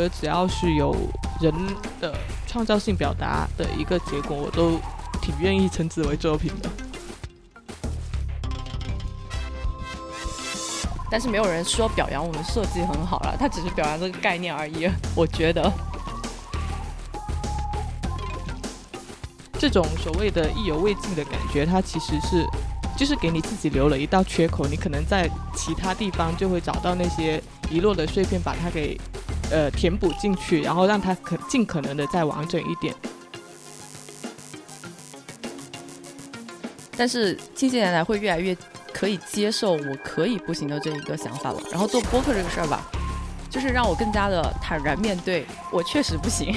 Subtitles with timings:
[0.00, 0.96] 觉得只要是有
[1.42, 1.52] 人
[2.00, 2.14] 的
[2.46, 4.80] 创造性表达的一个结果，我都
[5.20, 6.70] 挺愿意称之为作品的。
[11.10, 14.88] 但是没有人说表扬我们设计很好了，他只是表扬这个概念而已。
[15.14, 15.70] 我觉得
[19.58, 22.46] 这种所谓的意犹未尽的感觉，它其实是
[22.96, 28.98] 就是给你自己留了一道缺口，你可能在其他地方就会找到那些遗落的碎片，把它给
[29.50, 32.94] 呃填补进去，然后让它可尽可能的再完整一点。
[36.96, 38.56] 但是近些年来会越来越。
[38.92, 42.82] 可以接受我可以不行的这一个想法了，然后做播客这个事儿吧，
[43.48, 46.54] 就是让我更加的坦然面对，我确实不行。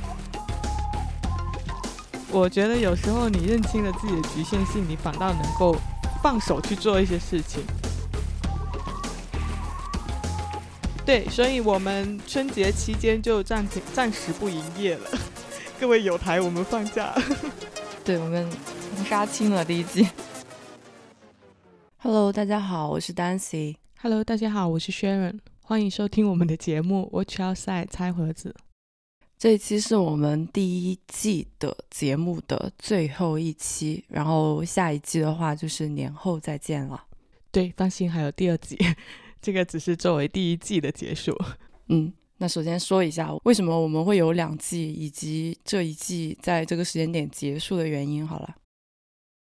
[2.28, 5.74] 我觉得有时候你认清了自己的局限性，你反倒能够
[6.22, 7.64] 放手去做一些事情。
[11.10, 15.10] 对，所以我们春节期间就暂停，暂时不营业了。
[15.80, 17.12] 各位有台，我们放假。
[18.04, 18.48] 对，我们
[19.08, 20.06] 杀青了第一季。
[21.96, 23.74] Hello，大家好，我是 Dancy。
[24.00, 25.40] Hello，大家好，我是 Sharon。
[25.64, 28.54] 欢迎收听我们的节目《Watch Outside》拆盒子。
[29.36, 37.02] 这一期是我们第一季的节目的最后一期，然后下一季的话就是年后再见了。
[37.50, 38.78] 对，放心，还有第二季，
[39.40, 41.36] 这个只是作为第一季的结束。
[41.88, 48.26] 嗯，那首先说一下为什么我们会有两季，以及这一季在这个时间点结束的原因。
[48.26, 48.56] 好了。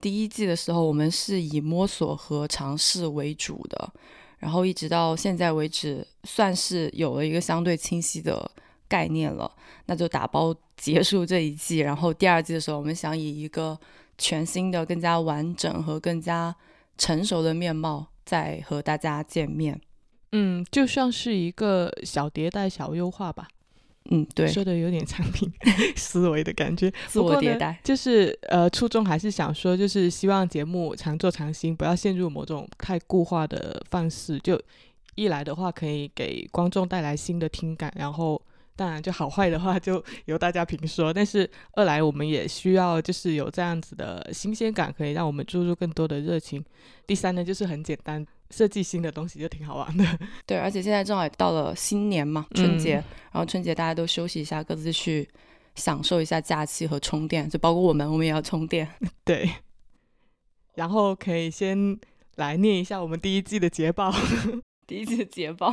[0.00, 3.90] 第一季的时候，我们是以摸索和尝试为主的，
[4.38, 8.50] 然后一直到现在为止，算是有了一个相对清晰的
[8.86, 9.50] 概念了，
[9.86, 11.78] 那就打包结束这一季。
[11.78, 13.78] 然后第二季的时候，我们想以一个
[14.18, 16.54] 全新的、更加完整和更加
[16.98, 19.80] 成熟的面貌再和大家见面。
[20.32, 23.46] 嗯，就像是一个小迭代、小优化吧。
[24.10, 25.50] 嗯，对，说的有点产品
[25.96, 34.38] 思维的感觉，自我迭代，就是呃，初衷还是想说，就是希望节目常做常新，不要陷入某种太固化的方式。
[34.40, 34.60] 就
[35.14, 38.42] 一来的话，可以给观众带来新的听感，然后
[38.76, 41.12] 当然就好坏的话就由大家评说。
[41.12, 46.64] 但是二来，我们也需要就是有这样子的新鲜感，可以让我们注入更多的热情。
[47.06, 48.26] 第三呢，就是很简单。
[48.50, 50.04] 设计新的东西就挺好玩的，
[50.46, 52.92] 对，而且现在正好到了新年嘛，春节，
[53.32, 55.28] 然后春节大家都休息一下，各自去
[55.74, 58.88] 享受一下假期和充电，就包括我们，我们也要充电。
[59.24, 59.50] 对，
[60.74, 61.98] 然后可以先
[62.36, 64.14] 来念一下我们第一季的捷报，
[64.86, 65.72] 第一季的捷报。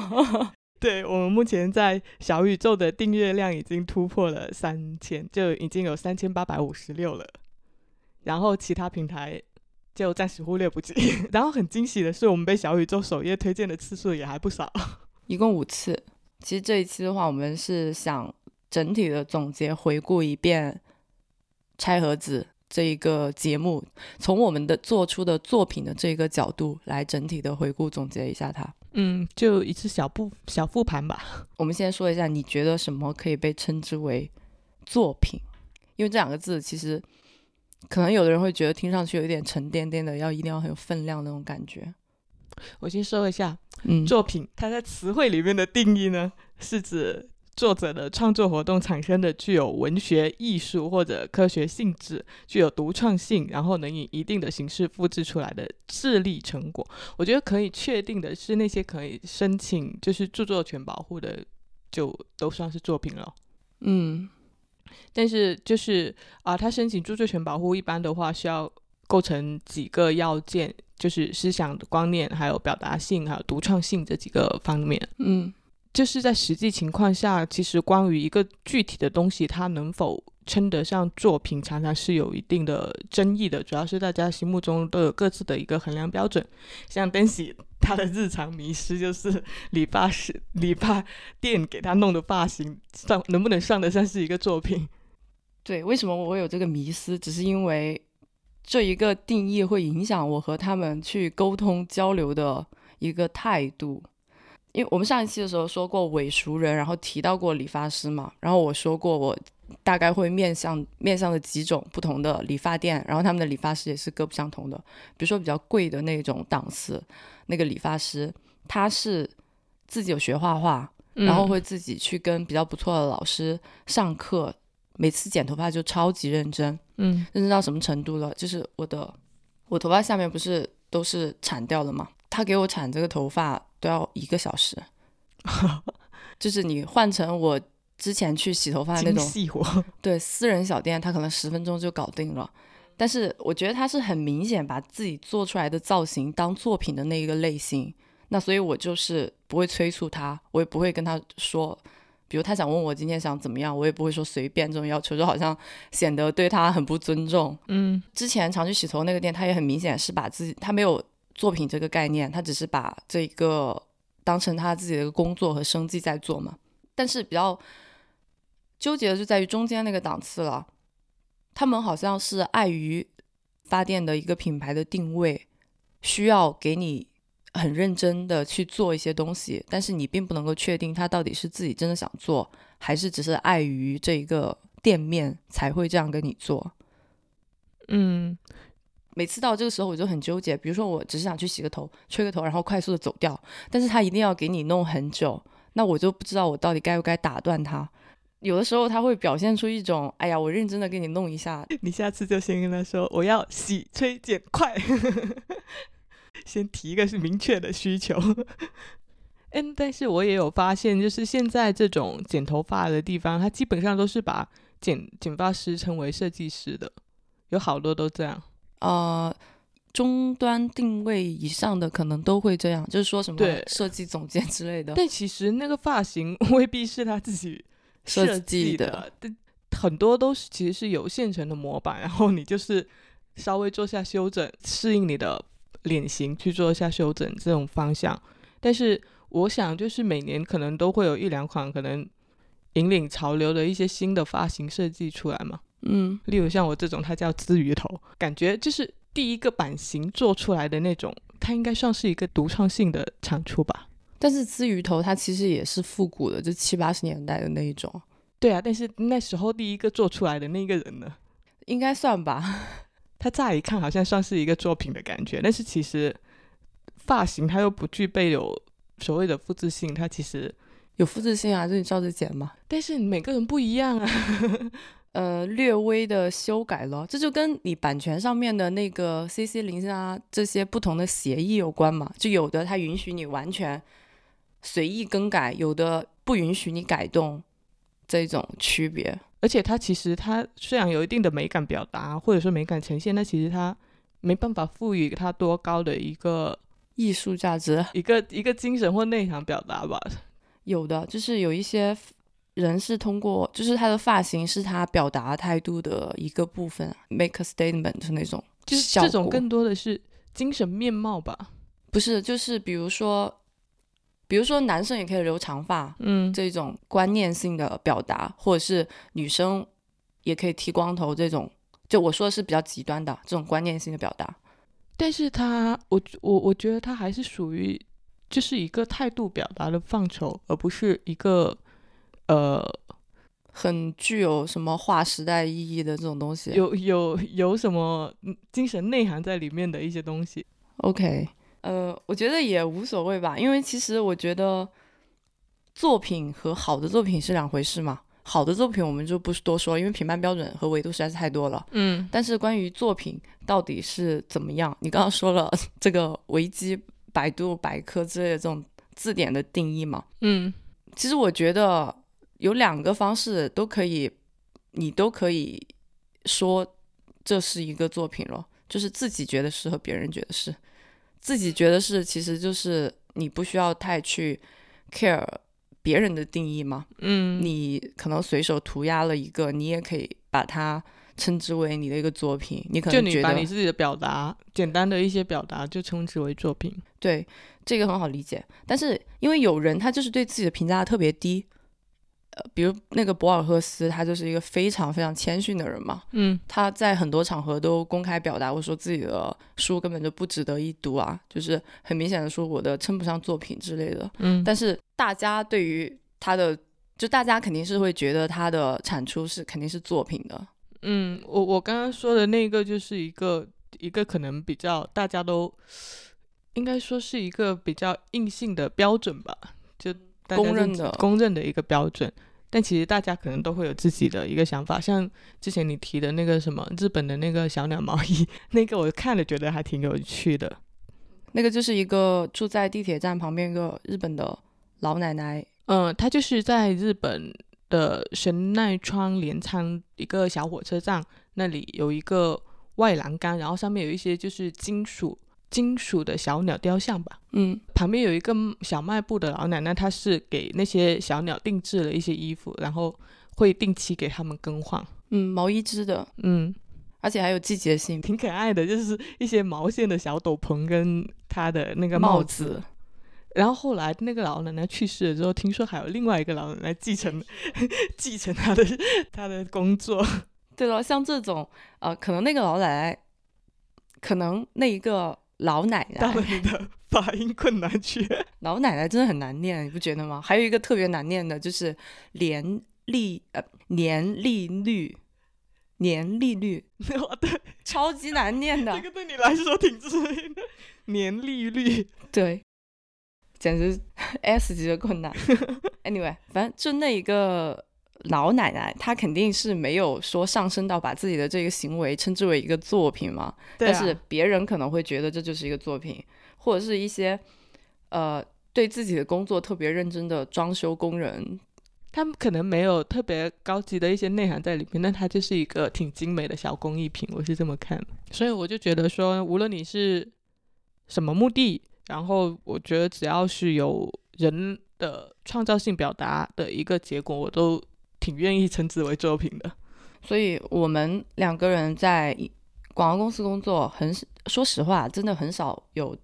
[0.82, 7.26] 对我们目前在小宇宙的订阅量已经突破了三千，就已经有三千八百五十六了，
[8.24, 9.42] 然后其他平台。
[9.94, 10.94] 就暂时忽略不计。
[11.34, 14.72] 然后很惊喜的是，我们被小宇宙首页推荐的次数也还不少，
[15.28, 16.02] 一共五次。
[16.40, 18.34] 其实这一期的话，我们是想
[18.70, 20.72] 整体的总结、回顾一遍
[21.78, 23.84] 《拆盒子》这一个节目，
[24.18, 28.74] 从我们的做出的作品的这个角度来整体的回顾总结一下它。
[28.94, 31.48] 嗯，就一次小复小复盘吧。
[31.58, 34.30] 我们先说一下，你觉得什么可以被称之为
[34.86, 35.40] 作品？
[35.96, 37.02] 因为这两个字其实。
[37.90, 41.92] 可能有的人会觉得听上去有一点沉甸甸的，要一定要很有分量那种感觉。
[42.80, 47.31] 我先说一下，嗯，作品它在词汇里面的定义呢，是指
[47.62, 56.84] 作者的创作活动产生的具有文学艺术或者科学性质、具有独创性，然后能以一定的形式复制出来的智力成果。
[57.18, 61.38] 我觉得可以确定的是，那些可以申请就是著作权保护的，
[61.92, 63.32] 就都算是作品了。
[63.82, 64.28] 嗯。
[65.14, 68.68] 但是就是啊，他申请著作权保护，一般的话需要
[69.06, 75.00] 构成几个要件，就是思想的观念，还有表达性，还有独创性这几个方面。
[75.20, 75.54] 嗯，
[75.94, 83.62] 就是在实际情况下，其实关于一个具体的东西，它能否称得上作品，常常是有一定的争议的。
[83.62, 86.46] 主要是大家心目中都有各自的一个衡量标准。
[86.88, 91.04] 像登喜，他的日常迷失就是理发师、理发
[91.42, 94.88] 店给他弄的发型，算能不能算得上是一个作品？
[95.64, 97.20] 对，为什么我会有这个迷失？
[97.20, 98.02] 只是因为
[98.64, 102.66] 这一个定义会影响我和他们去沟通交流的
[103.00, 104.02] 一个态度。
[104.74, 109.38] 因为我们上一期的时候说过伪熟人，然后提到过理发师嘛，然后我说过我
[109.84, 114.78] 大概会面向面向的几种不同的理发店，然后他们的理发师也是各不相同的。
[115.18, 117.02] 比如说比较贵的那种档次，
[117.48, 118.34] 那个理发师
[118.68, 119.30] 他是
[119.88, 124.54] 自己有学画画，然后会自己去跟比较不错的老师上课。
[124.98, 128.32] 每次剪头发就超级认真，嗯，认真到什么程度了？
[128.36, 129.12] 就是我的，
[129.68, 132.10] 我头发下面不是都是铲掉了吗？
[132.30, 134.78] 他给我铲这个头发都要一个小时，
[136.40, 137.60] 就是你换成我
[137.98, 142.50] 之前去洗头发的那种，细活，对私人小店，它可能十分钟就搞定了。
[142.96, 147.92] 但是我觉得他是很明显把自己做出来的造型当作品的那一个类型，
[148.30, 151.76] 那所以我就是不会催促他，我也不会跟他说，
[152.28, 155.58] 比如他想问我今天想怎么样，我也不会说随便这种要求，就好像
[155.92, 157.58] 显得对他很不尊重。
[157.68, 161.04] 嗯之前常去洗头那个店，他也很明显是把自己，他没有
[161.42, 163.82] 作品这个概念，他只是把这个
[164.24, 166.56] 当成他自己的一个工作和生计在做嘛。
[166.94, 167.58] 但是比较
[168.78, 170.68] 纠结的就在于中间那个档次了，
[171.56, 173.08] 他们好像是碍于
[173.64, 175.48] 发电的一个品牌的定位，
[176.04, 177.08] 需要给你
[177.56, 186.72] 很认真的去做一些东西，但是你并不能够确定他到底是自己真的想做，还是只是碍于这一个店面才会这样跟你做。
[187.88, 188.38] 嗯
[189.16, 195.42] 每次到这个时候我就很纠结，比如说我只是想去洗个头、吹个头，然后快速的走掉，但是他一定要给你弄很久，
[195.74, 197.90] 那我就不知道我到底该不该打断他。
[198.40, 204.76] 有的时候他会表现出一种，哎呀，我认真的给你弄一下，你下次就先跟他说我要洗吹剪快，
[206.46, 208.20] 先提一个是明确的需求。
[209.52, 214.48] 嗯，但是我也有发现，就是现在这种剪头发的地方，它基本上都是把
[214.80, 216.92] 剪剪发师称为设计师的，
[217.50, 218.42] 有好多都这样。
[218.82, 219.34] 呃，
[219.94, 224.94] 终端定位以上的可能都会这样，就是说什么对设计总监之类的。
[224.96, 227.64] 但其实那个发型未必是他自己
[228.06, 229.36] 设计计的但
[229.72, 232.86] 很多都是其实是有现成的模板，然后你就是
[233.38, 235.44] 稍微做下修整，适应你的
[235.84, 238.22] 脸型去做一下修整这种方向。
[238.60, 242.08] 但是我想，就是每年可能都会有一两款可能
[242.74, 245.60] 引领潮流的一些新的发型设计出来嘛。
[245.84, 253.88] 嗯，例如像我这种，它叫鲻鱼头，感觉就是第一个版型做出来的那种，它应该算是一个独创性的产出吧。
[254.20, 257.92] 但是鲻鱼头它其实也是复古的，就七八十年代的那一种，
[258.40, 261.12] 对啊，但是那时候第一个做出来的那个人呢，
[261.66, 262.68] 应该算吧。
[263.18, 266.16] 他乍一看好像算是一个作品的感觉，但是其实
[266.98, 268.56] 发型它又不具备有
[269.00, 270.54] 所谓的复制性，它其实，
[270.98, 272.52] 有复制性啊，就你照着剪嘛。
[272.68, 274.10] 但是每个人不一样啊。
[275.14, 282.10] 呃，略微的修改了，这就跟你版权上面的那个 CC 零啊这些不同的协议有关嘛。
[282.18, 283.82] 就有的它允许你完全
[284.62, 287.44] 随意更改，有的不允许你改动，
[288.08, 289.20] 这种区别。
[289.42, 293.76] 而且它其实它虽然有一定的美感表达或者说美感呈现，但其实它
[294.22, 296.58] 没办法赋予它多高的一个
[296.96, 300.00] 艺术价值一个一个精神或内涵表达吧。
[300.64, 301.98] 有的，就是有一些
[302.54, 310.00] 人是通过，就是他的发型是他表达态度的一个部分，make a statement 那种，就是效果这种更多的是
[310.34, 311.52] 精神面貌吧。
[311.92, 313.34] 不是，就是比如说，
[314.28, 319.66] 比如说男生也可以留长发，嗯，这种观念性的表达，或者是女生
[320.24, 321.50] 也可以剃光头这种，
[321.90, 324.36] 就我说的是比较极端的这种观念性的表达。
[324.96, 327.80] 但是他，我我我觉得他还是属于
[328.30, 331.58] 就是一个态度表达的范畴，而不是一个
[332.32, 332.66] 呃
[333.52, 336.52] 很具有什么划时代意义的这种东西。
[336.52, 340.46] 有有有什么嗯精神内涵在里面的一些东西。
[340.78, 341.28] OK，
[341.62, 344.68] 呃，我觉得也无所谓吧，因为其实我觉得
[345.76, 348.00] 作品和好的作品是两回事嘛。
[348.24, 351.66] 好的作品我们就不多说，因为评判标准和维度实在是太多了。
[351.72, 356.80] 嗯但是关于作品到底是怎么样，你刚刚说了 这个维基、
[357.12, 358.64] 百度百科之类的这种
[358.96, 360.06] 字典的定义嘛？
[360.22, 360.54] 嗯
[360.96, 361.94] 其实我觉得
[362.42, 364.10] 有两个方式都可以，
[364.72, 365.62] 你都可以
[366.26, 366.76] 说
[367.24, 370.54] 这是一个作品咯，就是自己觉得是和别人觉得是，
[371.20, 374.40] 自己觉得是，其实就是你不需要太去
[374.92, 375.24] care
[375.84, 380.84] 别人的定义嘛，嗯，你可能随手涂鸦了一个，你也可以把它
[381.18, 386.76] 称之为你的一个作品，你可就你能觉得把你自己的表达，简单的一些表达就称之为作品。
[387.00, 387.26] 对
[387.64, 391.46] 这个很好理解，但是因为有人他就是对自己的评价特别低，
[392.32, 404.10] 呃，比如那个博尔赫斯，他就是一个非常非常谦逊的人嘛，嗯他在很多场合都公开表达，我说自己的书根本就不值得一读啊，就是很明显的说我的称不上作品之类的。
[404.20, 406.58] 嗯，但是大家对于他的，
[406.98, 410.48] 就大家肯定是会觉得他的产出是肯定是作品的。
[410.84, 413.46] 嗯，我我刚刚说的那个就是一个
[413.80, 415.54] 一个可能比较大家都
[416.54, 419.38] 应该说是一个比较硬性的标准吧，
[420.36, 422.12] 公认的公认的一个标准。
[422.54, 425.10] 但其实大家可能都会有自己的一个想法，像
[425.40, 430.58] 之前你提的那个什么日本的那个小鸟毛衣， 那个我看了觉得还挺有趣的。
[431.32, 434.38] 那个就是一个住在地铁站旁边一个日本的
[434.82, 437.34] 老奶奶嗯，她就是在日本
[437.70, 441.02] 的神奈川镰仓一个小火车站
[441.36, 442.38] 那里有一个
[442.76, 445.18] 外栏杆，然后上面有一些就是金属
[445.52, 447.20] 金属的小鸟雕像吧。
[447.34, 452.98] 嗯旁边有一个小卖部的老奶奶，她是给那些小鸟定制了一些衣服，然后
[453.38, 454.84] 会定期给他们更换。
[455.12, 456.54] 嗯，毛衣织的，嗯，
[457.02, 462.46] 而且还有季节性挺可爱的，就是一些毛线的小斗篷跟她的那个帽子。
[462.46, 462.64] 子。
[463.36, 467.24] 然后后来那个老奶奶去世了之后，听说还有另外一个老奶奶继承
[467.98, 468.64] 继承她的
[469.12, 470.06] 她的工作。
[470.56, 472.98] 对了，像这种呃，可能那个老奶奶，
[474.02, 478.08] 可能那一个老奶到了奶，你的发音困难区。
[478.40, 480.22] 老奶奶真的很难念，你不觉得吗？
[480.22, 481.76] 还有一个特别难念的，就是
[482.14, 484.96] 年利呃年利率，
[485.78, 487.30] 年利率 哦，对，
[487.64, 490.42] 超级难念的这，个对你来说挺致命的。
[490.86, 492.44] 年利率，对，
[493.40, 493.80] 简直
[494.22, 495.12] S 级的困难。
[495.84, 497.66] anyway，反正就那一个
[498.06, 506.04] 老奶奶，她肯定是没有说上升到把自己的这个行为称之为一个作品嘛，对啊但是别人可能会觉得这就是一个作品，
[506.38, 507.20] 或者是一些
[507.90, 511.40] 呃对自己的工作特别认真的装修工人，
[511.92, 517.82] 他们可能没有特别高级的一些内涵在里面，但它就是一个挺精美的小工艺品，我是这么看。
[518.12, 520.10] 所以我就觉得说，无论你是
[520.88, 527.62] 什么目的，然后我觉得只要是有人的创造性表达的一个结果，我都
[528.02, 529.50] 挺愿意称之为作品的。
[530.02, 532.14] 所以我们两个人在
[532.74, 535.98] 广告公司工作很，说实话，真的很少有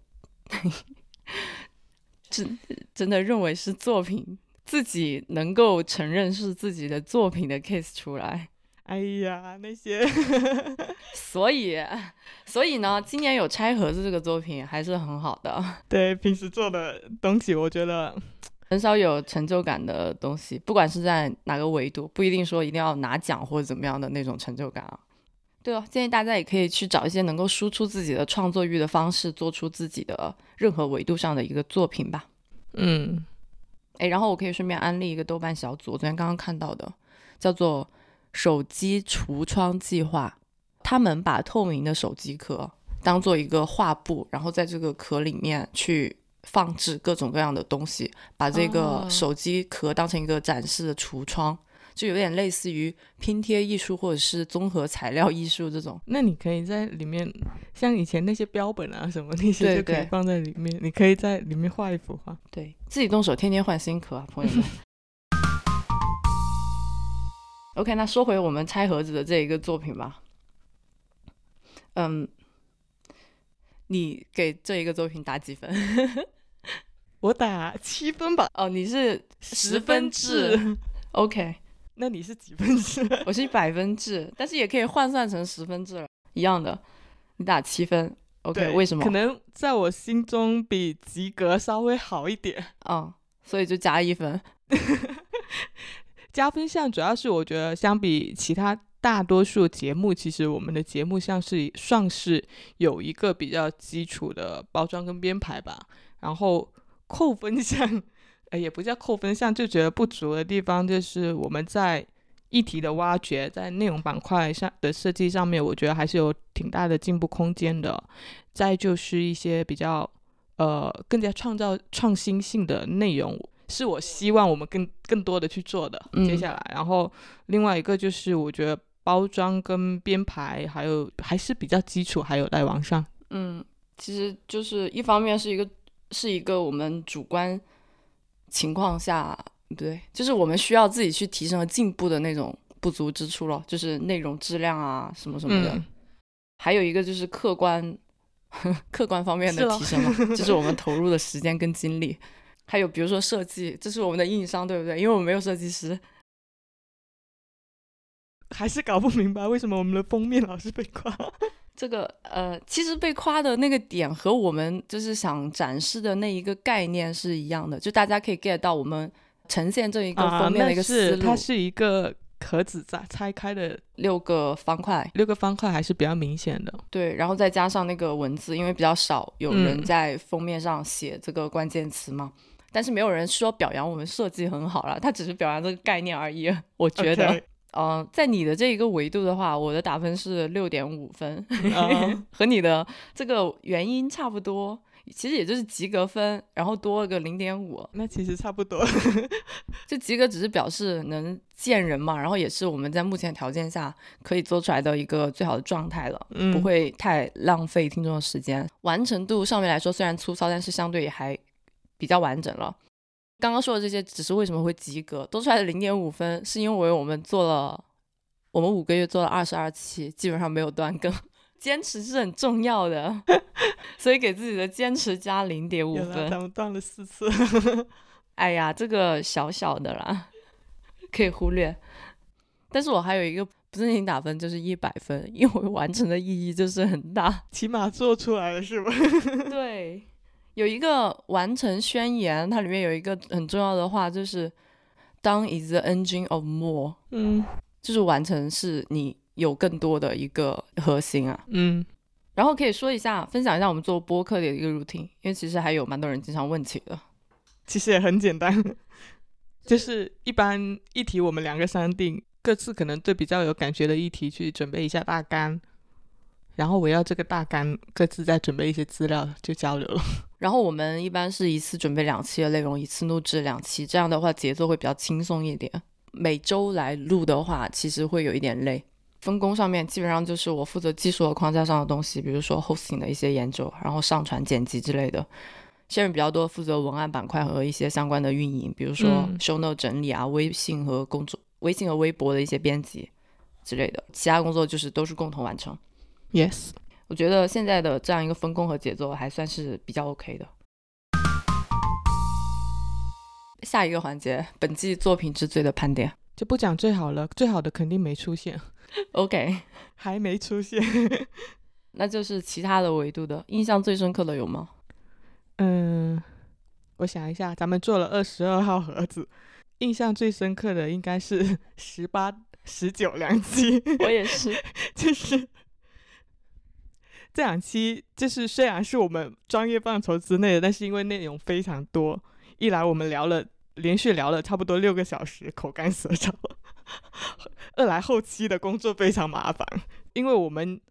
[2.30, 2.60] 真
[2.94, 8.50] 真的认为是作品，自己能够承认是自己的作品的 case 出来。
[8.84, 10.06] 哎呀，那些
[11.13, 11.77] 所以，
[12.46, 18.16] 所以呢，今年有拆盒子这个作品还是很好的，对平时做的东西，我觉得
[18.70, 25.00] 很少有成就感的东西，不管是在哪个维度，不一定说一定要拿奖或者怎么样的那种成就感啊。
[25.64, 32.26] 对哦，建议大家也可以去找一些能够输出自己的创作欲的方式，做出自己的任何维度上的一个作品吧。
[32.74, 33.26] 嗯，
[33.98, 36.94] 哎，然后我可以顺便安利一个豆瓣小组，我昨天刚刚看到的，
[37.40, 37.90] 叫做
[38.32, 40.38] “手机橱窗计划”。
[40.84, 42.72] 他们把透明的手机壳
[43.04, 46.16] 当做一个画布，然后在这个壳里面去
[46.48, 51.56] 放置各种各样的东西，把这个哦手机壳当成一个展示的橱窗，
[51.94, 56.00] 就有点类似于拼贴艺术或者是综合材料艺术这种。
[56.06, 57.30] 那你可以在里面，
[57.74, 60.80] 像以前那些标本啊什么那些，就可以放在里面。
[60.82, 62.36] 你可以在里面画一幅画。
[62.50, 64.63] 对自己动手，天天换新壳啊，朋友们。
[67.75, 70.22] OK，那说回我们拆盒子的这一个作品吧。
[71.96, 72.27] 嗯，
[73.88, 75.70] 你给这一个作品打几分？
[77.28, 80.78] 我打七分吧，哦，你是十分分制。
[81.12, 81.56] OK，
[81.96, 83.06] 那你是几分制？
[83.28, 86.80] 我是百分制，但是也可以换算成十分制了，一样的。
[87.36, 89.04] 你打七分，OK，为什么？
[89.04, 92.64] 可能在我心中比及格稍微好一点。
[92.90, 94.40] 嗯，所以就加一分。
[96.32, 102.42] 加分项主要是我觉得相比其他大多数节目，其实我们的节目像是算是
[102.78, 105.78] 有一个比较基础的包装跟编排吧。
[106.20, 106.68] 然后
[107.08, 108.02] 扣分项，
[108.52, 112.06] 呃，也不叫扣分项，就觉得不足的地方就是我们在
[112.50, 118.02] 议题的挖掘，在内容板块上的设计上面，我觉得还是有挺大的进步空间的。
[118.54, 120.10] 再就是一些比较
[120.58, 123.38] 呃更加创造创新性的内容，
[123.68, 126.02] 是我希望我们更更多的去做的。
[126.14, 127.12] 嗯接下来，然后
[127.48, 133.06] 另外一个就是我觉得包装跟编排还有还是比较基础，还有待完善。
[133.30, 133.64] 嗯，
[133.98, 135.68] 其实就是一方面是一个
[136.12, 137.60] 是一个我们主观
[138.50, 139.38] 情况下，
[139.68, 145.74] 不对，就是我们需要自己去提升和进步的那种不足之处了，就是内容质量啊什么什么的。
[145.74, 145.86] 嗯，
[146.60, 147.98] 还有一个就是客观
[148.92, 152.18] 客观方面的提升嘛， 就是我们投入的时间跟精力。
[152.66, 155.00] 还有比如说设计，这是我们的硬伤，对不对？
[155.00, 156.00] 因为我们没有设计师。
[158.52, 161.12] 还是搞不明白为什么我们的封面老是被夸。
[161.78, 169.10] 这个呃，其实被夸的那个点和我们就是想展示的那一个概念是一样的，就大家可以 get 到我们
[169.48, 171.16] 呈现这一个啊，封面的一个那思路。
[171.18, 176.74] 是它是一个壳子拆拆开的六个方块，六个方块，还是比较明显的。
[176.90, 182.34] 对，然后再加上那个文字，因为比较少有人嗯在封面上写这个关键词嘛，
[182.72, 186.52] 但是没有人说表扬我们设计很好了，他只是表扬这个概念而已。
[186.76, 187.40] 我觉得
[187.78, 191.38] 嗯、在你的这一个维度的话，我的打分是六点五分，
[191.76, 191.90] 啊
[192.32, 194.80] 和你的这个原因差不多。
[195.16, 198.86] 其实也就是及格分，然后多了个零点五，那其实差不多。
[199.88, 208.68] 就及格只是表示能见人嘛，然后也是我们在目前条件下可以做出来的一个最好的状态了，嗯不会太浪费听众的时间。
[208.82, 211.38] 完成度上面来说虽然粗糙，但是相对也还
[211.98, 212.76] 比较完整了。
[213.39, 217.84] 刚刚说的这些只是为什么会及格，多出来的零点五分是因为我们做了，
[218.51, 221.13] 我们五个月做了二十二期，基本上没有断更。
[221.60, 223.20] 坚持是很重要的，
[223.98, 226.29] 所以给自己的坚持加零点五分。
[226.29, 227.27] 咱们断了四次。
[228.36, 230.27] 哎呀，这个小小的啦，
[231.12, 231.75] 可以忽略。
[232.70, 237.46] 但是我还有一个不正经打分，就是一百分，因为完成的意义就是很大。
[237.51, 238.91] 起码做出来了是吧？
[239.50, 240.08] 对，
[240.58, 244.52] 有一个完成宣言，它里面有一个很重要的话，就是
[245.22, 247.46] “Done is the engine of more”，嗯
[247.80, 251.46] 就是完成是你有更多的一个核心啊。
[251.50, 251.86] 嗯，
[252.34, 257.00] 然后可以说一下，分享一下我们做播客的一个 routine，因为其实还有蛮多人经常问起的。
[257.68, 258.52] 其实也很简单，
[259.64, 260.60] 就是一般
[260.94, 265.62] 议题我们两个商定，各自可能对比较有感觉的议题去准备一下大纲，
[266.58, 270.02] 然后围绕这个大纲各自再准备一些资料就交流了。
[270.40, 275.72] 然后我们一般是一次准备两期的内容，一次录制两期，这样的话节奏会比较轻松一点。
[276.12, 278.84] 每周来录的话，其实会有一点累。
[279.22, 285.26] 分工上面基本上就是我负责技术和框架上的东西，比如说 hosting 的一些研究，然后上传、剪辑之类的。
[285.90, 293.10] 现任比较多负责文案板块和一些相关的运营，比如说嗯 show note 整理啊、微信和工作、微信和微博的一些编辑
[293.64, 294.04] 之类的。
[294.12, 295.78] 其他工作就是都是共同完成。
[296.34, 296.72] Yes，
[297.08, 300.46] 我觉得现在的这样一个分工和节奏还算是比较 OK 的。
[303.63, 306.12] 下一个环节，本季作品之最的盘点。
[306.36, 308.60] 就不讲最好了，最好的肯定没出现
[309.13, 309.62] ，OK，
[309.96, 310.80] 还没出现。
[311.92, 314.70] 那就是其他的维度的，印象最深刻的有吗？
[315.56, 316.22] 嗯，
[316.98, 319.28] 我想一下，咱们做了二十二号盒子，
[319.80, 322.32] 印象最深刻的应该是十八、
[322.66, 323.82] 十九两期。
[324.00, 324.54] 我也是，
[324.94, 325.48] 就是
[327.38, 332.19] 这两期，就是虽然是我们专业范畴之内的，但是因为内容非常多，
[332.58, 333.45] 一来我们聊了
[333.76, 336.32] 连续聊了差不多六个小时，口干舌燥；
[337.76, 339.67] 二来后期的工作非常麻烦，
[340.13, 340.82] 因为我们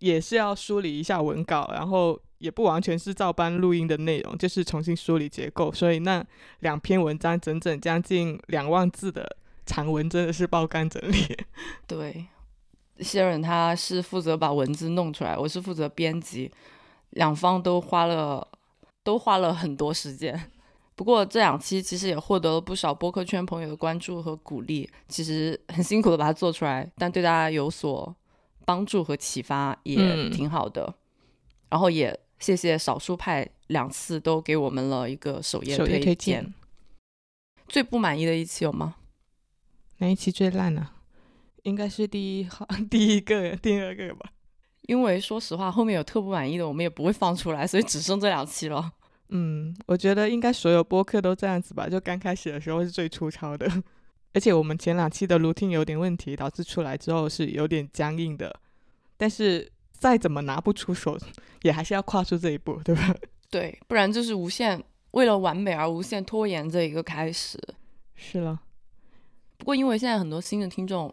[0.00, 6.26] 也是要梳理一下文稿，然后也不完全是照搬录音的内容，就是重新梳理结构，所以那
[6.58, 11.36] 两篇文章整整将近两万字的长文真的是爆肝整理。
[11.86, 12.26] 对，
[13.00, 16.50] 谢润他是负责把文字弄出来，我是负责编辑，
[17.10, 18.46] 两方都花了
[19.04, 20.50] 都花了很多时间。
[20.96, 28.14] 不过这两期其实也获得了不少播客圈朋友的关注和鼓励，其实很辛苦的把它做出来，但对大家有所
[28.64, 30.94] 帮助和启发也嗯挺好的。
[31.68, 36.16] 然后也谢谢少数派两次都给我们了一个首页推荐。
[36.16, 36.54] 荐
[37.68, 38.94] 最不满意的一期有吗？
[39.98, 40.90] 哪一期最烂呢、
[41.66, 44.30] 应该是第一号、 第一个、第二个吧。
[44.82, 48.92] 因为说实话，后面有特不满意的，我们也不会放出来，所以只剩这两期了。
[49.30, 51.88] 嗯，我觉得应该所有播客都这样子吧。
[51.88, 53.68] 就刚开始的时候是最粗糙的，
[54.32, 58.60] 而且我们前两期的 routine 有点问题，导致出来之后是有点僵硬的。
[59.16, 61.18] 但是再怎么拿不出手，
[61.62, 63.12] 也还是要跨出这一步，对吧？
[63.50, 67.58] 对，不然就是无限为了完美而无限拖延这一个开始。
[68.14, 68.60] 是了，
[69.58, 71.12] 不过因为现在很多新的听众，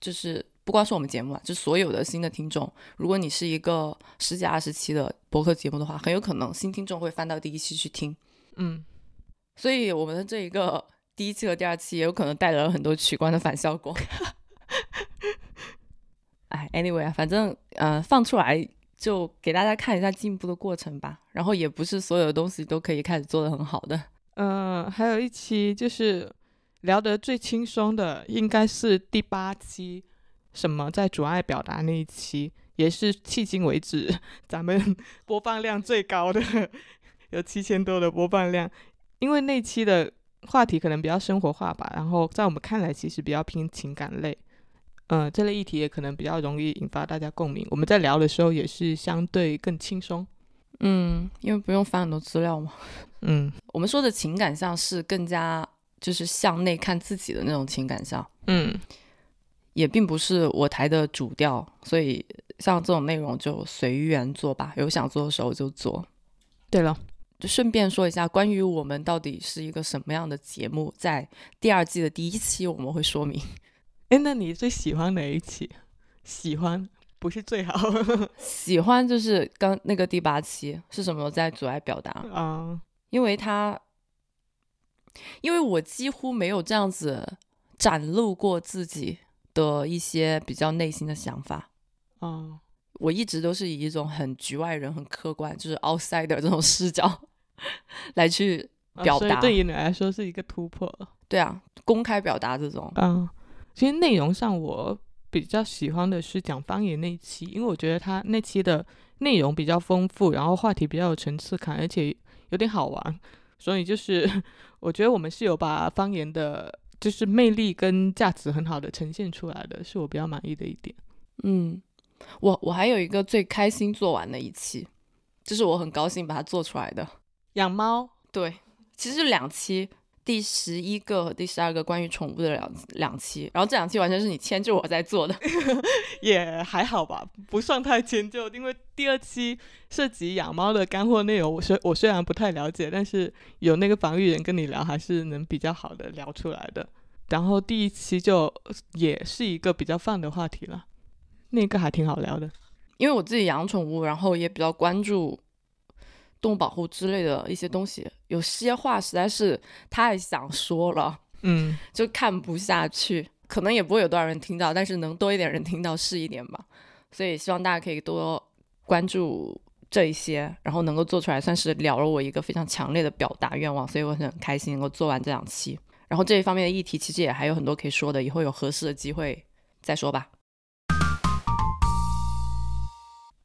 [0.00, 8.14] 就是不光是我们节目啊，就所有的新的听众，如果你是一个十几二十期的博客节目的话，很有可能新听众会翻到第一期去听。
[8.56, 8.84] 嗯，
[9.56, 10.84] 所以我们的这一个
[11.16, 13.96] 第一期和第二期也有可能带来了很多取关的反效果。
[16.48, 21.20] 哎，anyway 啊，反正呃放出来就给大家看一下进步的过程吧。
[21.32, 24.02] 然后也不是所有的东西都可以开始做的很好的。
[24.34, 26.30] 嗯，还有一期就是
[26.82, 30.04] 聊得最轻松的，应该是第八期，
[30.52, 34.12] 什么在阻碍表达那一期，也是迄今为止
[34.48, 36.40] 咱们 播放量最高的，
[37.30, 38.70] 有七千多的播放量。
[39.18, 40.12] 因为那期的
[40.46, 44.38] 话题可能比较生活化吧，然后在我们看来其实比较偏情感类，
[45.08, 47.66] 嗯，这类议题也可能比较容易引发大家共鸣。
[47.70, 50.24] 我们在聊的时候也是相对更轻松，
[50.78, 52.72] 嗯，因为不用翻很多资料嘛。
[53.22, 55.68] 嗯 我们说的情感上是更加
[56.00, 58.78] 就是向内看自己的那种情感上，嗯
[59.74, 62.24] 也并不是我台的主调，所以
[62.58, 66.04] 像这种内容就随缘做吧，有想做的时候就做。
[66.68, 66.96] 对了，
[67.38, 71.28] 就顺便说一下，关于我们到底是一个什么样的节目，在
[71.60, 73.40] 第二季的第一期我们会说明。
[74.10, 75.70] 哎，那你最喜欢哪一期？
[76.24, 77.72] 喜欢不是最好
[78.36, 82.10] 喜欢就是刚那个第八期是什么在阻碍表达？
[82.32, 82.80] 啊。
[83.10, 83.80] 因为他，
[85.40, 87.36] 因为我几乎没有这样子
[87.76, 89.18] 展露过自己
[89.54, 91.70] 的一些比较内心的想法。
[92.18, 92.58] 哦，
[92.94, 97.20] 我一直都是以一种很局外人、很客观，就是 outsider 这种视角
[98.14, 98.68] 来去
[99.02, 99.40] 表达。
[99.40, 100.92] 对于你来说是一个突破。
[101.28, 102.90] 对啊，公开表达这种。
[102.96, 103.28] 嗯，
[103.74, 104.98] 其实内容上我
[105.30, 108.84] 比较喜欢的是讲方言那一期，因为我觉得他那期的
[109.18, 112.16] 内容比较丰富，然后话题比较有层次感，而且
[112.48, 113.20] 有点好玩，
[113.58, 114.28] 所以就是
[114.80, 120.94] 我觉得我们是有把方言的，就是魅力跟价值很好的呈现出来的，是我比较满意的一点。
[121.42, 121.80] 嗯，
[122.40, 124.86] 我我还有一个最开心做完的一期，
[125.44, 127.06] 就是我很高兴把它做出来的。
[127.54, 128.54] 养猫，对，
[128.96, 129.88] 其实就两期，
[130.28, 135.34] 第十一个和第十二个关于宠物的两两期，然后这两期完全是你牵着我在做的。
[136.20, 146.86] 也还好吧，不算太迁就，因为第二期涉及养猫的干货内容，我虽我虽然不太了解，但是有那个防御人跟你聊，还是能比较好的聊出来的。
[147.30, 148.52] 然后第一期就
[148.92, 150.84] 也是一个比较泛的话题了，
[151.52, 152.50] 那个还挺好聊的。
[152.98, 155.40] 因为我自己养宠物，然后也比较关注
[156.40, 163.28] 动物保护之类的一些东西，有些话实在是太想说了， 嗯，就看不下去。
[163.46, 166.64] 可能也不会有多少人听到，但是能多一点人听到是一点吧。
[167.10, 168.42] 所以希望大家可以多
[168.84, 169.58] 关注
[169.90, 173.88] 这一些，然后能够做出来，算是了了我一个非常强烈的表达愿望。
[173.88, 175.78] 所以我很开心能够做完这两期。
[176.08, 179.42] 然后这一方面的议题其实也还有很多可以说的，以后有合适的机会
[179.80, 180.28] 再说吧。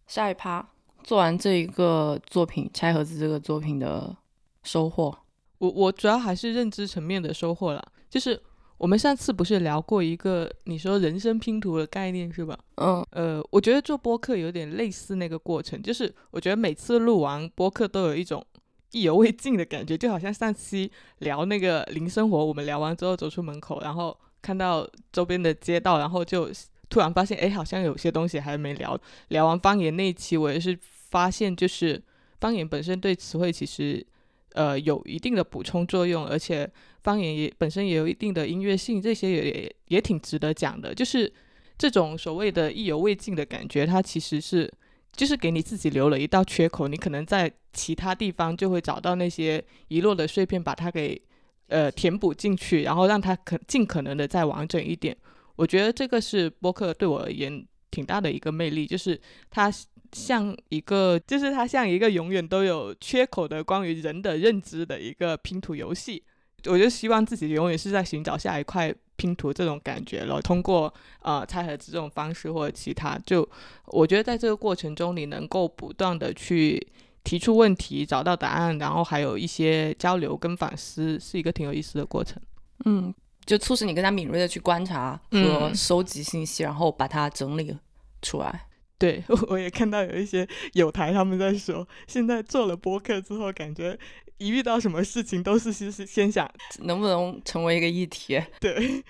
[0.05, 0.67] 下一趴
[1.03, 4.15] 做完这一个作品拆盒子这个作品的
[4.63, 5.15] 收获，
[5.57, 8.41] 我我主要还是认知层面的收获了，就是
[8.77, 12.57] 我们上次不是聊过一个你说人生拼图的概念是吧？
[12.75, 18.45] 嗯呃，我觉得做播客有点类似那个过程，就是我觉得每次录完播客都有一种
[18.91, 26.49] 意犹未尽的感觉，就好像上期聊那个零生活，我们聊完之后走出门口，然后看到周边的街道，然后就
[26.89, 28.99] 突然发现，哎，好像有些东西还没聊。
[29.29, 30.77] 聊完方言那一期，我也是
[31.13, 32.01] 发现，就是
[32.41, 34.05] 方言本身对词汇其实
[34.53, 36.69] 呃有一定的补充作用，而且
[37.03, 41.31] 方言也本身也有一定的音乐性，这些也也也挺值得讲的，就是。
[41.75, 44.71] 这种所谓的意犹未尽的感觉，它其实是
[45.11, 51.19] 就是给你自己留了一道缺口，你可能在其他地方就会找到那些遗落的碎片，把它给
[51.67, 55.17] 呃填补进去，然后让它可尽可能的再完整一点。
[55.55, 59.73] 我觉得这个是播客对我而言挺大的一个魅力，就是它
[60.13, 66.23] 像一个，就是它像一个永远都有缺口的关于人的认知的一个拼图游戏。
[66.65, 70.41] 我就希望自己永远是在寻找下一块拼图这种感觉了。
[70.41, 73.47] 通过呃拆盒子这种方式或者其他，就
[73.87, 76.81] 我觉得在这个过程中，你能够不断的去
[77.25, 82.41] 提出问题，找到答案，然后还有一些交流跟反思，是一个挺有意思的过程。
[82.85, 83.13] 嗯，
[83.45, 87.75] 就促使你更加敏锐的去观察和嗯收集信息，然后把它整理
[88.21, 88.67] 出来。
[89.03, 93.99] 对， 我也看到有一些有台他们在说，现在做了播客之后，感觉
[94.37, 96.49] 一遇到什么事情都是先是先想
[96.83, 98.41] 能不能成为一个议题？
[98.61, 99.03] 对，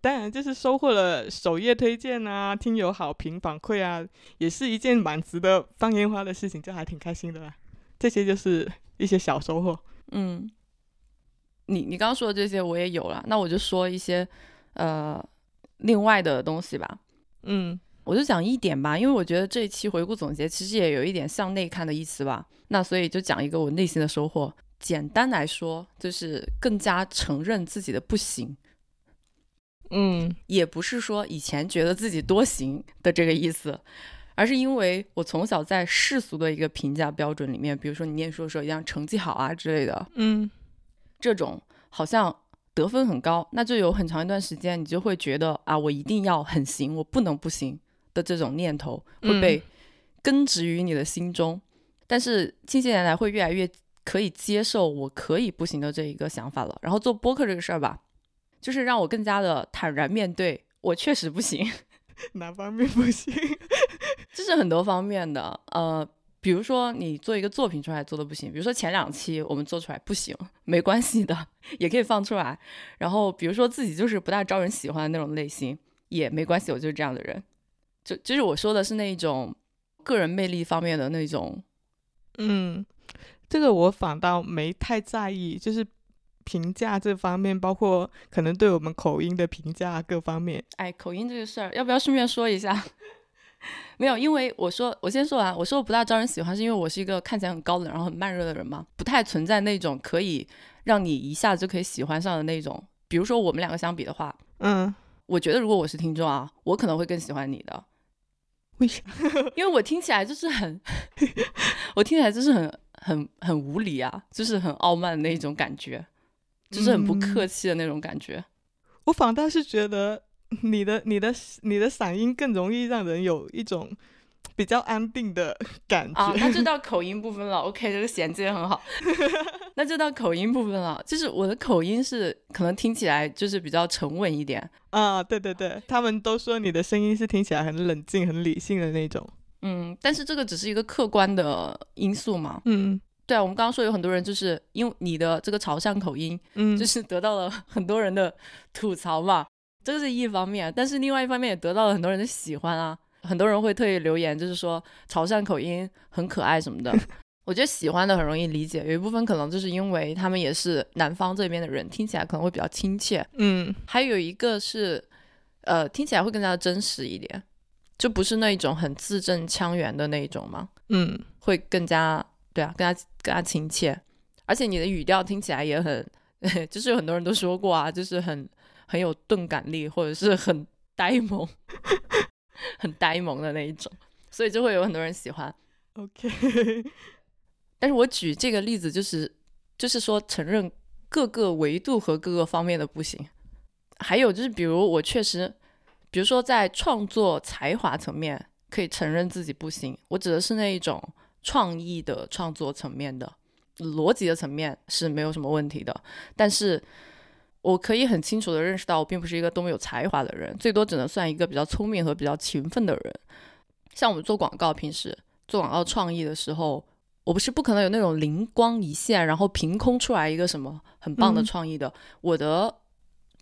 [0.00, 4.06] 当然就是收获了首页推荐啊、听友好评反馈啊，
[4.38, 7.52] 也是一件蛮值得放烟花的事情，就还挺开心的啦。
[7.98, 9.76] 这些就是一些小收获。
[10.12, 10.48] 嗯，
[11.66, 14.28] 你你刚刚说的这些我也有了，那我就说一些
[14.74, 15.20] 呃
[15.78, 17.00] 另外的东西吧。
[17.42, 22.46] 嗯我就讲一点吧，因为我觉得这一期回顾总结其实也有一点向内看的意思吧。
[22.68, 24.52] 那所以就讲一个我内心的收获。
[24.80, 28.54] 简单来说，就是更加承认自己的不行，
[29.90, 33.80] 嗯也不是说以前觉得自己多行的这个意思，
[34.34, 40.50] 而是因为我从小在世俗的一个评价标准里面，比如说你念书的时候一定要成绩好啊之类的，嗯
[41.18, 42.34] 这种好像
[42.74, 47.80] 得分很高，那就有很长一段时间你就会觉得啊，我一定要很行，我不能不行
[48.14, 49.62] 的这种念头会被
[50.22, 51.60] 根植于你的心中。
[52.06, 53.68] 但是近些年来会越来越
[54.04, 56.78] 可以接受我可以不行的这一个想法了。
[56.82, 57.98] 然后做播客这个事儿吧，
[58.60, 61.66] 就是让我更加的坦然面对，我确实不行，
[62.32, 63.34] 哪方面不行？
[64.32, 65.58] 这是很多方面的。
[65.72, 66.06] 呃，
[66.40, 71.46] 比如说你做一个作品出来做的不行，比如说前两期我们做出来不行，没关系的，
[71.80, 72.58] 也可以放出来。
[72.98, 75.78] 然后比如说自己就是不大招人喜欢的那种类型，
[76.10, 77.42] 也没关系，我就是这样的人。
[78.04, 79.54] 就就是我说的是那一种
[80.02, 81.62] 个人魅力方面的那种，
[82.38, 82.84] 嗯，
[83.48, 85.86] 这个我反倒没太在意，就是
[86.44, 90.62] 评价这方面，包括可能对我们口音的评价各方面。
[90.76, 92.84] 哎，口音这个事儿，要不要顺便说一下？
[93.96, 100.46] 没有，因为我说我先说完，我说我不大招人喜欢，是因为我是一个看起来很高冷，然后很慢热的人嘛，不太存在那种可以
[100.84, 102.84] 让你一下子就可以喜欢上的那种。
[103.08, 107.82] 比如说我们两个相比的话，嗯，我觉得如果我是听众啊，我可能会更喜欢你的，
[108.78, 109.02] 为啥？
[109.56, 110.80] 因为我听起来就是很，
[111.96, 116.04] 我听起来就是很很很无理啊，就是很傲慢的那种感觉，
[116.70, 118.44] 就是很不客气的那种感觉。
[119.04, 120.22] 我反倒是觉得
[120.62, 123.90] 你的你的你的嗓音更容易让人有一种
[124.56, 125.56] 比较安定的
[125.86, 126.20] 感觉。
[126.20, 127.58] 啊，那就到口音部分了。
[127.58, 128.82] OK，这个衔接很好。
[129.76, 134.70] 那就到口音部分了，就是我的口音是可能听起来就是比较沉稳一点。
[134.90, 139.28] 啊，对对对，他们都说你的声音是听起来很冷静、很理性的那种。
[139.62, 142.62] 嗯，但是这个只是一个客观的因素嘛。
[142.66, 148.32] 嗯对啊，我们刚刚说有很多人就是因为你的这个潮汕口音，嗯，就是得到了很多人的
[148.74, 149.46] 吐槽嘛，
[149.82, 150.70] 这是一方面。
[150.76, 156.94] 但是另外一方面也得到了很多人的喜欢啊，很多人会特意留言，就是说潮汕口音很可爱什么的。
[157.44, 163.26] 我觉得喜欢的很容易理解，有一部分可能就是因为他们也是南方这边的人，听起来可能会比较亲切。
[163.34, 165.02] 嗯还有一个是，
[165.62, 167.42] 呃，听起来会更加的真实一点，
[167.98, 174.00] 就不是那一种很字正腔圆的那一种嘛，嗯会更加对啊，更加更加亲切。
[174.46, 176.06] 而且你的语调听起来也很，
[176.70, 178.48] 就是有很多人都说过啊，就是很
[178.86, 181.46] 很有钝感力，或者是很呆萌，
[182.78, 183.90] 很呆萌的那一种，
[184.30, 185.54] 所以就会有很多人喜欢。
[185.94, 186.28] ，OK，
[187.84, 189.30] 但是我举这个例子，就是
[189.76, 190.72] 就是说承认
[191.10, 193.28] 各个维度和各个方面的不行。
[193.98, 195.52] 还有就是，比如我确实，
[196.10, 200.98] 比如说在创作才华层面可以承认自己不行，我指的是那一种
[201.42, 203.30] 创意的创作层面的，
[203.76, 205.94] 逻辑的层面是没有什么问题的。
[206.34, 206.82] 但是
[207.60, 213.14] 我可以很清楚的认识到，我并不是一个多么有才华的人，最多只能算一个比较聪明和比较勤奋的人。
[213.94, 215.14] 像我们做广告，平时
[215.46, 216.82] 做广告创意的时候，
[217.24, 221.92] 我不是不可能有那种灵光一现，然后凭空出来一个什么很棒的嗯创意的。
[222.20, 222.74] 我的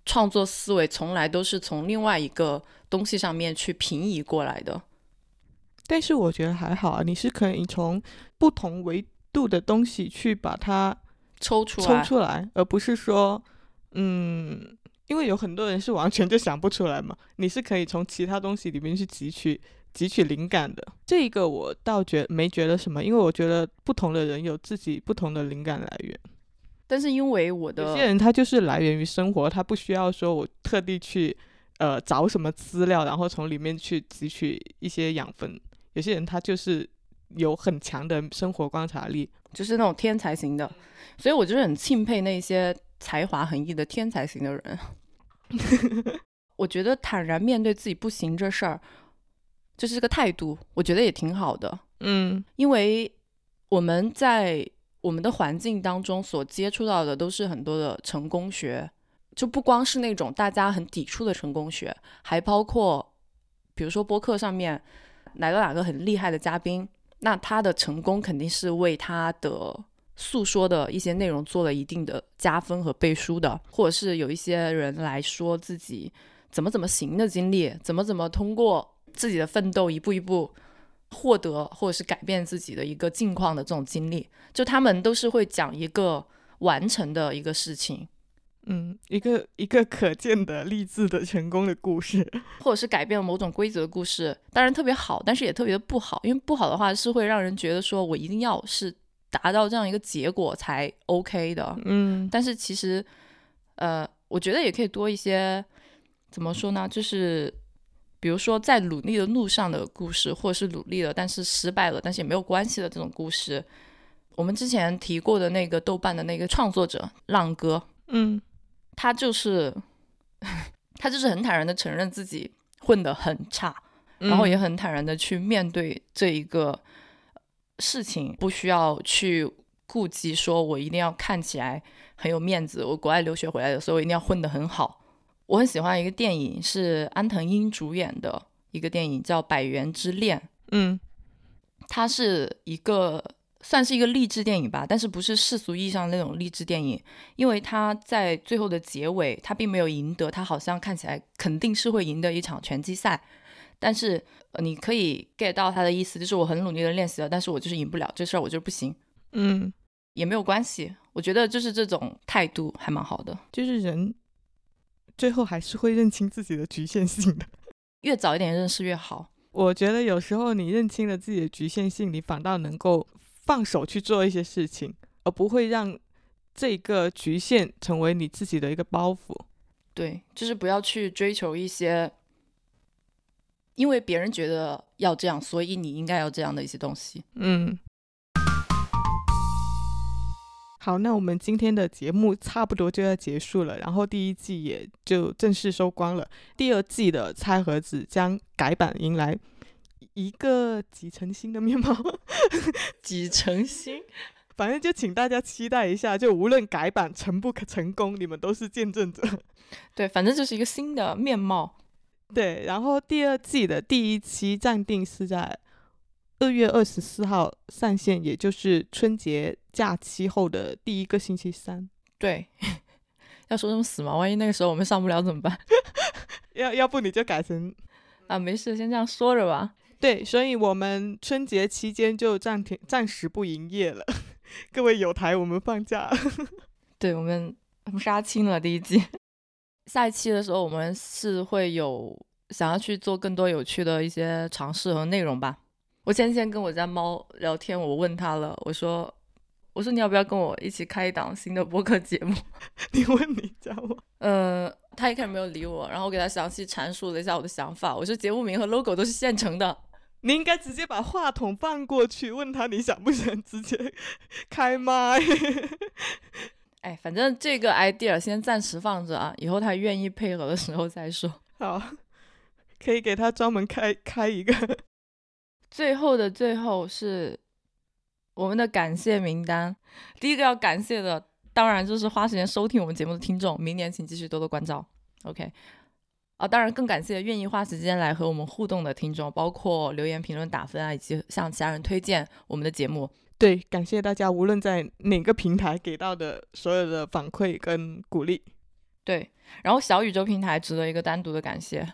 [0.07, 4.81] 创作思维从来都是从另外一个东西上面去平移过来的。
[5.87, 8.01] 但是我觉得还好啊，你是可以从
[8.39, 10.97] 不同维度的东西去把它
[11.41, 13.43] 抽出来，抽出来，而不是说，
[13.93, 19.61] 嗯，因为有很多人是完全就想不出来嘛，你是可以从其他东西里面去汲取
[19.95, 20.87] 汲取灵感的。
[21.07, 26.19] 这个我倒觉没觉得什么，因为我觉得不同的人有自己不同的灵感来源。
[26.87, 31.37] 但是因为我的有些人他就是来源于生活，他不需要说我特地去
[31.79, 35.59] 呃找什么资料，然后从里面去汲取一些养分。
[35.95, 36.89] 有些人他就是
[37.37, 39.31] 有很强的生活观察力。
[39.55, 40.71] 就是那种天才型的，
[41.19, 44.79] 所以我就是很钦佩那些才华横溢的天才型的人。
[46.57, 48.81] 我觉得坦然面对自己不行这事儿，
[49.77, 51.79] 就是这个态度，我觉得也挺好的。
[52.01, 53.11] 嗯因为
[53.69, 54.69] 我们在
[55.01, 58.89] 我们的环境当中所接触到的都是很多的成功学，
[59.35, 63.15] 就不光是那种大家很抵触的成功学，还包括
[63.75, 64.81] 比如说播客上面
[65.35, 66.87] 来了哪个很厉害的嘉宾，
[67.21, 69.75] 那他的成功肯定是为他的
[70.15, 76.13] 诉说的一些内容做了一定的加分和背书的，或者是有一些人来说自己
[76.51, 80.51] 怎么怎么行的经历，怎么怎么通过自己的奋斗一步一步
[81.11, 86.27] 获得或者是改变自己的一个境况的这种经历，就他们都是会讲一个
[86.59, 88.09] 完成的一个事情，
[88.67, 92.27] 嗯，一个一个可见的励志的成功的故事。
[92.61, 98.95] 或者是改变了某种规则的故事，当然特别好，但是也特别的不好，因为不好的话是会让人觉得说我一定要是
[99.31, 103.05] 达到这样一个结果才 OK 的，嗯但是其实，
[103.75, 105.65] 呃，我觉得也可以多一些，
[106.31, 106.89] 怎么说呢？
[106.89, 107.53] 就是
[108.23, 113.65] 比如说在努力的路上的故事，或者是努力了但是失败了，但是也没有关系的这种故事。
[114.37, 118.41] 我们之前提过的那个豆瓣的那个创作者浪哥，嗯
[118.95, 119.75] 他就是
[120.95, 123.75] 他就是很坦然的承认自己混得很差，
[124.19, 126.79] 然后也很坦然的去面对这一个
[127.81, 129.51] 事情，不需要去
[129.89, 131.83] 顾及说我一定要看起来
[132.15, 135.02] 很有面子，我国外留学回来的，所以我一定要混得很好。
[135.53, 140.39] 我很喜欢一个电影，是安藤英主演的一个电影，叫《百元之恋》。
[140.71, 140.99] 嗯。
[141.89, 143.23] 它是一个
[143.61, 146.99] 算是一个励志电影吧，但是不是世俗意义上那种励志电影，
[147.37, 153.23] 因为他在最后的结尾，他并没有赢得，他好像看起来肯定是会赢得一场拳击赛，
[153.79, 158.95] 但是、呃、你可以 get 到他的意思，就是我很努力的练习了，但是我就是赢不了这事儿，我就是不行，
[159.33, 159.71] 嗯，
[160.15, 164.15] 也没有关系，我觉得就是这种态度还蛮好的，就是人
[165.17, 167.47] 最后还是会认清自己的局限性的。
[168.03, 169.31] 越早一点认识越好。
[169.53, 173.07] 我觉得有时候你认清了自己的局限性，你反倒能够
[173.43, 174.95] 放手去做一些事情，
[175.25, 175.99] 而不会让
[176.55, 179.37] 这个局限成为你自己的一个包袱。
[179.95, 182.11] 对，就是不要去追求一些，
[183.75, 187.23] 因为别人觉得要这样，所以你应该要这样的一些东西。
[187.35, 187.79] 嗯。
[190.85, 196.29] 好，那我们今天的节目差不多就要结束了，然后第一季也就正式收官了。
[196.57, 199.39] 第二季的拆盒子将改版，迎来
[200.15, 201.97] 一个几成新的面貌。
[203.01, 204.03] 几成新，
[204.59, 206.19] 反正就请大家期待一下。
[206.19, 209.23] 就无论改版成不可成功，你们都是见证者。
[209.95, 211.77] 对，反正就是一个新的面貌。
[212.35, 215.57] 对，然后第二季的第一期暂定是在。
[216.41, 221.89] 二月二十四号上线，也就是春节假期后的第一个星期三。
[222.19, 222.47] 对，
[223.49, 224.17] 要说这么死吗？
[224.17, 225.59] 万一那个时候我们上不了怎么办？
[226.55, 227.75] 要要不你就改成
[228.27, 229.75] 啊，没事，先这样说着吧。
[229.99, 234.05] 对，所以我们春节期间就暂停，暂时不营业了。
[234.73, 236.11] 各位有台，我们放假。
[236.99, 237.57] 对，我们
[237.87, 239.03] 我们杀青了第一季。
[239.87, 242.17] 下一期的时候，我们是会有
[242.51, 245.59] 想要去做更多有趣的一些尝试和内容吧。
[246.05, 249.13] 我前几天跟我家猫聊天，我问他了，我说
[249.73, 252.35] ：“我说你要不要跟我一起开一档新的播客节目？”
[252.93, 253.97] 你问你家猫？
[254.19, 257.97] 嗯，他一开始没有理我，然后我给他详细阐述了一下我的想法。
[257.97, 259.77] 我说节目名和 logo 都是现成的，
[260.21, 263.93] 你应该直接把话筒放过去，问他你想不想直接
[264.51, 265.19] 开麦。
[266.83, 271.33] 哎，反正这个 idea 先暂时放着啊，以后他愿意配合的时候再说。
[271.59, 271.81] 好，
[272.85, 274.53] 可以给他专门开开一个。
[275.71, 277.39] 最后的最后是
[278.35, 279.75] 我们的感谢名单，
[280.21, 284.85] 第一个要感谢的当然就是花时间收听我们节目的听众，明年请继续多多关照。
[285.25, 285.53] OK，
[286.39, 293.11] 啊，当然更感谢愿意花时间来和我们互动的听众，包括留言评论打分啊，以及向其他人推荐我们的节目。
[293.39, 298.43] 对，感谢大家无论在哪个平台给到的所有的反馈跟鼓励。
[299.05, 299.31] 对，
[299.65, 301.93] 然后小宇宙平台值得一个单独的感谢。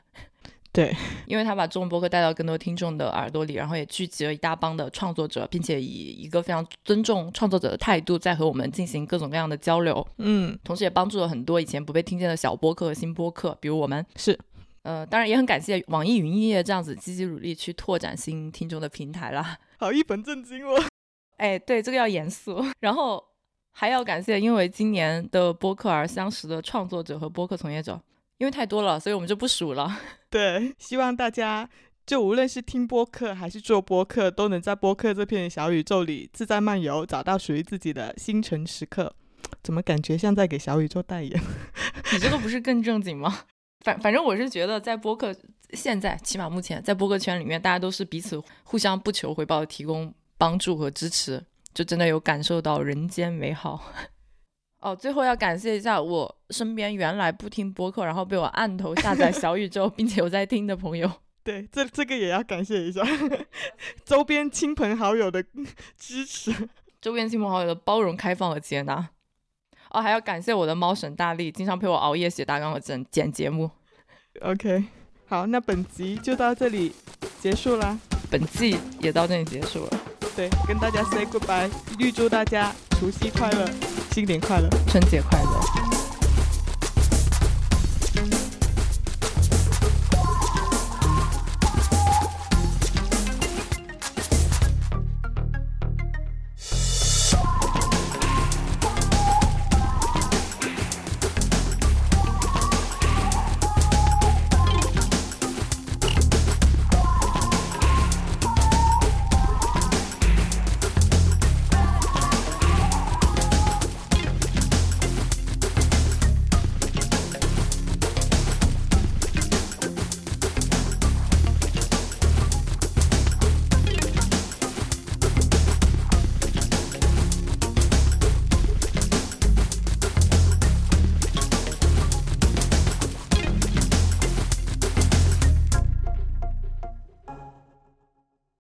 [0.71, 0.95] 对，
[1.27, 10.07] 因为他把中文播客带到更多听众的耳朵里，然后也聚集了一大帮的创作者，并且以一个非常尊重创作者的态度，在和我们进行各种各样的交流。
[10.19, 14.39] 嗯，同时也帮助了很多以前不被听见的小播客和新播客，比如我们是，
[14.83, 19.59] 呃，当然也很感谢网易云音乐这样子积极努力去拓展新听众的平台啦。
[19.81, 20.81] 好一本正经哦，
[21.39, 22.63] 哎，对，这个要严肃。
[22.81, 23.25] 然后
[23.73, 28.01] 还要感谢因为今年的播客而相识的创作者和播客从业者。
[28.39, 29.99] 因为太多了，所以我们就不数了。
[30.31, 31.69] 对，希望大家
[32.07, 39.15] 就无论是听播客还是做播客，都能在播客这片小宇宙里自在漫游，找到属于自己的星辰时刻。
[39.63, 41.41] 怎么感觉像在给小宇宙代言？
[42.13, 43.45] 你这个不是更正经吗？
[43.85, 45.35] 反反正我是觉得，在播客
[45.71, 53.93] 现在，起码目前在播客圈里面，大家都是彼此互相不求回报提供帮助和支持，就真的有感受到人间美好。
[54.81, 61.11] 哦，最后要感谢一下我身边原来不听播客，然后被我按头下载小宇宙，并且有在听的朋友。
[61.43, 63.03] 对，这这个也要感谢一下
[64.05, 65.43] 周边亲朋好友的
[65.97, 66.55] 支持，
[67.01, 69.09] 周边亲朋好友的包容、开放和接纳。
[69.91, 73.71] 哦，还要感谢我的猫神大力，经常陪我熬夜写大纲和剪剪节目。
[74.43, 74.85] OK，
[75.27, 76.95] 好，那本集就到这里
[77.41, 77.99] 结束啦，
[78.31, 80.01] 本季也到这里结束了。
[80.37, 83.98] 对，跟大家 say goodbye，预祝大家除夕快乐。
[84.19, 86.08] 新年快乐，春节快乐。